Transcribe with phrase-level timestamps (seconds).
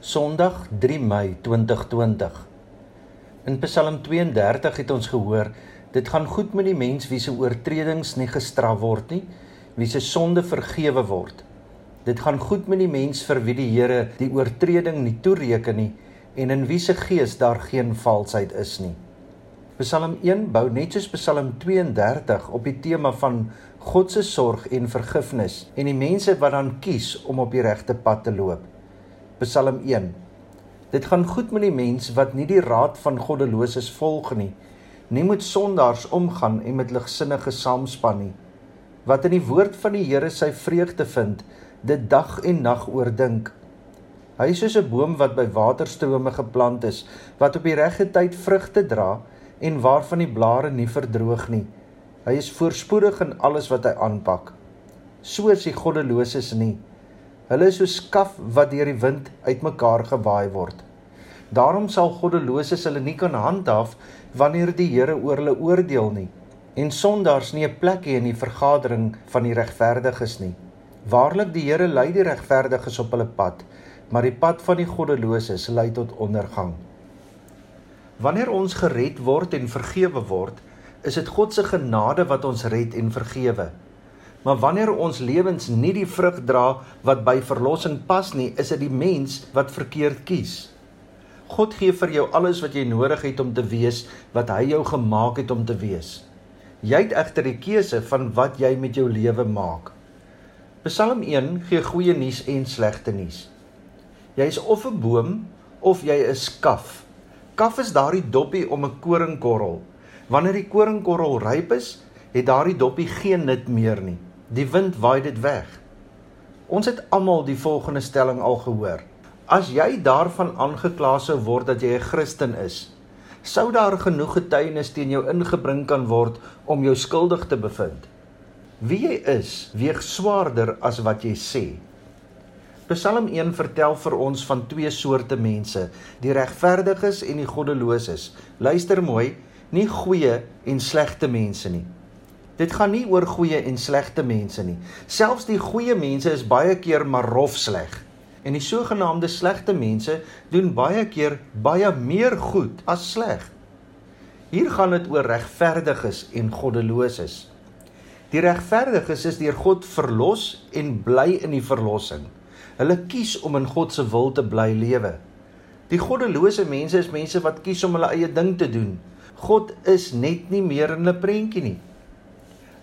[0.00, 2.36] Sondag 3 Mei 2020.
[3.44, 5.50] In Psalm 32 het ons gehoor,
[5.92, 9.26] dit gaan goed met die mens wie se oortredings nie gestraf word nie,
[9.76, 11.44] wie se sonde vergewe word.
[12.08, 15.90] Dit gaan goed met die mens vir wie die Here die oortreding nie toereken nie
[16.40, 18.96] en in wie se gees daar geen valsheid is nie.
[19.84, 23.50] Psalm 1 bou net soos Psalm 32 op die tema van
[23.92, 28.00] God se sorg en vergifnis en die mense wat dan kies om op die regte
[28.00, 28.69] pad te loop.
[29.40, 30.10] Psalm 1.
[30.92, 34.50] Dit gaan goed met die mens wat nie die raad van goddeloses volg nie,
[35.08, 38.34] nie met sondaars omgaan en met ligsinnige saamspan nie,
[39.08, 41.40] wat in die woord van die Here sy vreugde vind,
[41.80, 43.48] dit dag en nag oordink.
[44.36, 47.06] Hy is soos 'n boom wat by waterstrome geplant is,
[47.40, 49.22] wat op die regte tyd vrugte dra
[49.60, 51.64] en waarvan die blare nie verdroog nie.
[52.26, 54.52] Hy is voorspoedig in alles wat hy aanpak.
[55.22, 56.76] So is die goddeloses nie.
[57.50, 60.84] Hulle is so skaf wat deur die wind uitmekaar gewaai word.
[61.50, 63.96] Daarom sal goddeloses hulle nie kan handhaaf
[64.38, 66.28] wanneer die Here oor hulle oordeel nie
[66.78, 70.54] en sondaars nie 'n plek hê in die vergadering van die regverdiges nie.
[71.10, 73.64] Waarlik die Here lei die regverdiges op hulle pad,
[74.10, 76.74] maar die pad van die goddeloses lei tot ondergang.
[78.20, 80.62] Wanneer ons gered word en vergewe word,
[81.02, 83.70] is dit God se genade wat ons red en vergewe.
[84.42, 88.86] Maar wanneer ons lewens nie die vrug dra wat by verlossing pas nie, is dit
[88.86, 90.70] die mens wat verkeerd kies.
[91.50, 94.80] God gee vir jou alles wat jy nodig het om te wees wat hy jou
[94.86, 96.20] gemaak het om te wees.
[96.80, 99.90] Jy het egter die keuse van wat jy met jou lewe maak.
[100.86, 103.48] Psalm 1 gee goeie nuus en slegte nuus.
[104.38, 105.46] Jy is of 'n boom
[105.80, 107.04] of jy is kaf.
[107.54, 109.82] Kaf is daardie doppie om 'n koringkorrel.
[110.28, 112.00] Wanneer die koringkorrel ryp is,
[112.32, 114.18] het daardie doppie geen nut meer nie.
[114.50, 115.66] Die wind waai dit weg.
[116.66, 119.04] Ons het almal die volgende stelling al gehoor.
[119.46, 122.90] As jy daarvan aangekla sou word dat jy 'n Christen is,
[123.42, 128.08] sou daar genoeg getuienis teen jou ingebring kan word om jou skuldig te bevind.
[128.78, 131.78] Wie jy is, weeg swaarder as wat jy sê.
[132.88, 135.90] Psalm 1 vertel vir ons van twee soorte mense,
[136.20, 138.32] die regverdiges en die goddeloses.
[138.58, 139.36] Luister mooi,
[139.70, 141.86] nie goeie en slegte mense nie.
[142.60, 144.76] Dit gaan nie oor goeie en slegte mense nie.
[145.08, 147.94] Selfs die goeie mense is baie keer maar rof sleg.
[148.44, 150.18] En die sogenaamde slegte mense
[150.52, 153.46] doen baie keer baie meer goed as sleg.
[154.52, 157.46] Hier gaan dit oor regverdiges en goddeloses.
[158.30, 162.28] Die regverdiges is deur God verlos en bly in die verlossing.
[162.76, 165.16] Hulle kies om in God se wil te bly lewe.
[165.90, 168.98] Die goddelose mense is mense wat kies om hulle eie ding te doen.
[169.40, 171.78] God is net nie meer in hulle prentjie nie.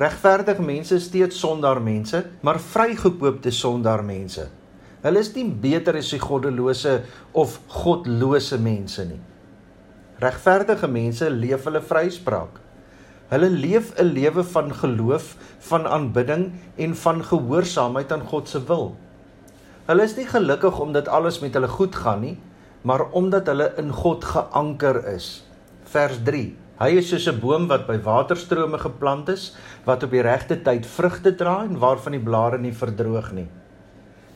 [0.00, 4.46] Regverdige mense is steeds sondaar mense, maar vrygekoopte sondaar mense.
[5.02, 7.02] Hulle is nie beter as die goddelose
[7.36, 9.20] of godlose mense nie.
[10.22, 12.60] Regverdige mense leef hulle vryspraak.
[13.32, 15.36] Hulle leef 'n lewe van geloof,
[15.68, 18.96] van aanbidding en van gehoorsaamheid aan God se wil.
[19.86, 22.38] Hulle is nie gelukkig omdat alles met hulle goed gaan nie,
[22.82, 25.44] maar omdat hulle in God geanker is.
[25.84, 26.22] Vers
[26.80, 30.86] Hy is soos 'n boom wat by waterstrome geplant is, wat op die regte tyd
[30.86, 33.48] vrugte dra en waarvan die blare nie verdroog nie.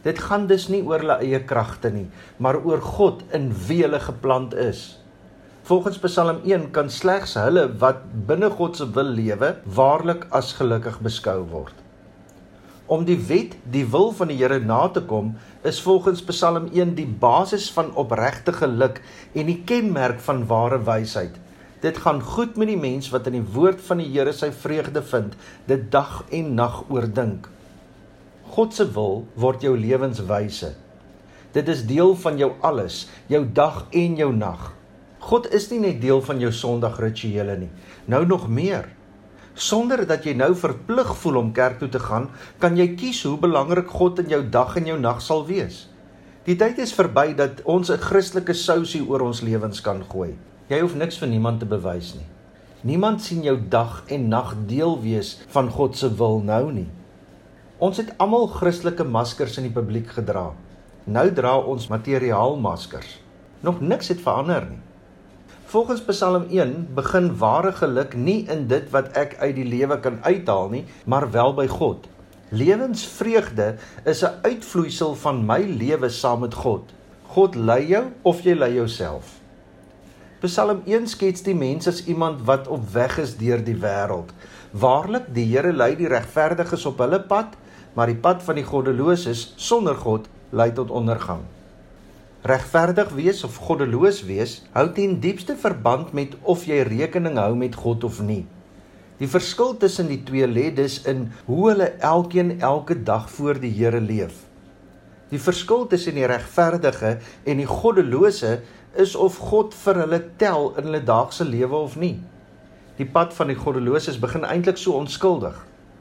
[0.03, 2.07] Dit gaan dus nie oor hulle eie kragte nie,
[2.39, 4.99] maar oor God in wie hulle geplant is.
[5.67, 11.01] Volgens Psalm 1 kan slegs hulle wat binne God se wil lewe, waarlik as gelukkig
[11.03, 11.75] beskou word.
[12.87, 15.35] Om die wet, die wil van die Here na te kom,
[15.67, 19.01] is volgens Psalm 1 die basis van opregte geluk
[19.35, 21.35] en die kenmerk van ware wysheid.
[21.87, 25.05] Dit gaan goed met die mens wat in die woord van die Here sy vreugde
[25.07, 25.37] vind,
[25.71, 27.47] dit dag en nag oordink.
[28.57, 30.73] God se wil word jou lewenswyse.
[31.55, 34.73] Dit is deel van jou alles, jou dag en jou nag.
[35.29, 37.71] God is nie net deel van jou Sondagrituele nie,
[38.11, 38.91] nou nog meer.
[39.55, 42.29] Sonder dat jy nou verplig voel om kerk toe te gaan,
[42.63, 45.87] kan jy kies hoe belangrik God in jou dag en jou nag sal wees.
[46.51, 50.35] Die tyd is verby dat ons 'n Christelike sousie oor ons lewens kan gooi.
[50.67, 52.25] Jy hoef niks vir niemand te bewys nie.
[52.91, 56.89] Niemand sien jou dag en nag deel wees van God se wil nou nie.
[57.79, 60.49] Ons het almal Christelike maskers in die publiek gedra.
[61.07, 63.15] Nou dra ons materiaalmaskers.
[63.63, 64.83] Nog niks het verander nie.
[65.71, 70.19] Volgens Psalm 1 begin ware geluk nie in dit wat ek uit die lewe kan
[70.27, 72.11] uithaal nie, maar wel by God.
[72.51, 76.91] Lewensvreugde is 'n uitvloeisel van my lewe saam met God.
[77.31, 79.46] God lei jou of jy lei jouself.
[80.45, 84.35] Psalm 1 skets die mens as iemand wat op weg is deur die wêreld.
[84.77, 87.55] Waarlik, die Here lei die regverdiges op hulle pad,
[87.97, 91.41] maar die pad van die goddeloses sonder God lei tot ondergang.
[92.45, 97.81] Regverdig wees of goddeloos wees hou ten diepste verband met of jy rekening hou met
[97.81, 98.45] God of nie.
[99.17, 103.73] Die verskil tussen die twee lê dus in hoe hulle elkeen elke dag voor die
[103.73, 104.45] Here leef.
[105.33, 107.17] Die verskil tussen die regverdige
[107.49, 108.59] en die goddelose
[108.97, 112.17] is of God vir hulle tel in hulle daagse lewe of nie.
[112.97, 115.57] Die pad van die goddeloses begin eintlik so onskuldig.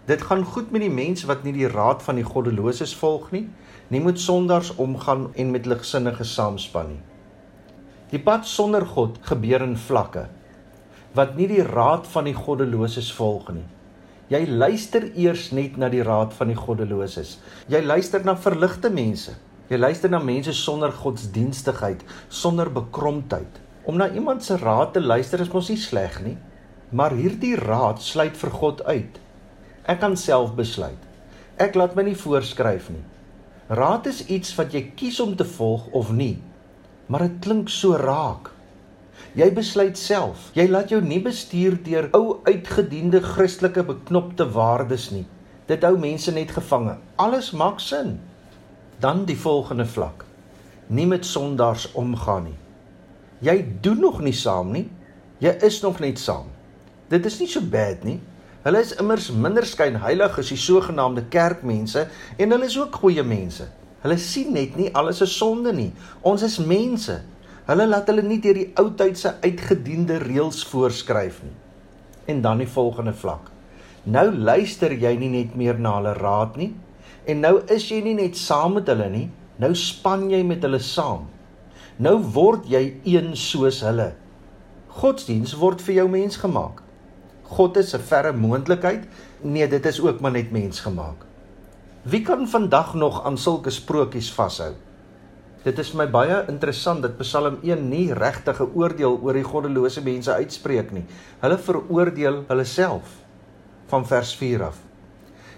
[0.07, 3.47] Dit gaan goed met die mens wat nie die raad van die goddeloses volg nie,
[3.89, 7.01] nie met sondaars omgaan en met ligsinnige saamspan nie.
[8.13, 10.27] Die pad sonder God gebeur in vlakke
[11.15, 13.63] wat nie die raad van die goddeloses volg nie.
[14.27, 17.38] Jy luister eers net na die raad van die goddeloses.
[17.71, 19.36] Jy luister na verligte mense.
[19.69, 23.62] Jy luister na mense sonder godsdienstigheid, sonder bekromtheid.
[23.85, 26.35] Om na iemand se raad te luister is mos nie sleg nie,
[26.94, 29.19] maar hierdie raad sluit vir God uit.
[29.89, 31.01] Ek kan self besluit.
[31.62, 33.03] Ek laat my nie voorskryf nie.
[33.69, 36.35] Raad is iets wat jy kies om te volg of nie.
[37.09, 38.51] Maar dit klink so raak.
[39.38, 40.51] Jy besluit self.
[40.53, 45.25] Jy laat jou nie bestuur deur ou uitgediende Christelike beknopte waardes nie.
[45.65, 47.00] Dit hou mense net gevange.
[47.17, 48.19] Alles maak sin.
[49.00, 50.24] Dan die volgende vlak.
[50.88, 52.57] Nie met sondaars omgaan nie.
[53.44, 54.86] Jy doen nog nie saam nie.
[55.44, 56.47] Jy is nog net saam.
[57.12, 58.21] Dit is nie so bad nie.
[58.63, 62.06] Hulle is immers minder skynheilig as die sogenaamde kerkmense
[62.38, 63.68] en hulle is ook goeie mense.
[64.06, 65.91] Hulle sien net nie alles is sonde nie.
[66.24, 67.19] Ons is mense.
[67.68, 71.53] Hulle laat hulle nie deur die ou tydse uitgediende reëls voorskryf nie.
[72.31, 73.51] En dan die volgende vlak.
[74.07, 76.71] Nou luister jy nie net meer na hulle raad nie
[77.25, 80.80] en nou is jy nie net saam met hulle nie, nou span jy met hulle
[80.80, 81.27] saam.
[81.98, 84.12] Nou word jy een soos hulle.
[84.95, 86.81] Godsdiens word vir jou mens gemaak.
[87.44, 89.07] God is 'n verre moontlikheid.
[89.44, 91.25] Nee, dit is ook maar net mens gemaak.
[92.04, 94.74] Wie kan vandag nog aan sulke sprokies vashou?
[95.63, 100.01] Dit is my baie interessant dat Psalm 1 nie regtig 'n oordeel oor die goddelose
[100.01, 101.06] mense uitspreek nie.
[101.42, 103.04] Hulle veroordeel hulle self
[103.88, 104.77] van vers 4 af.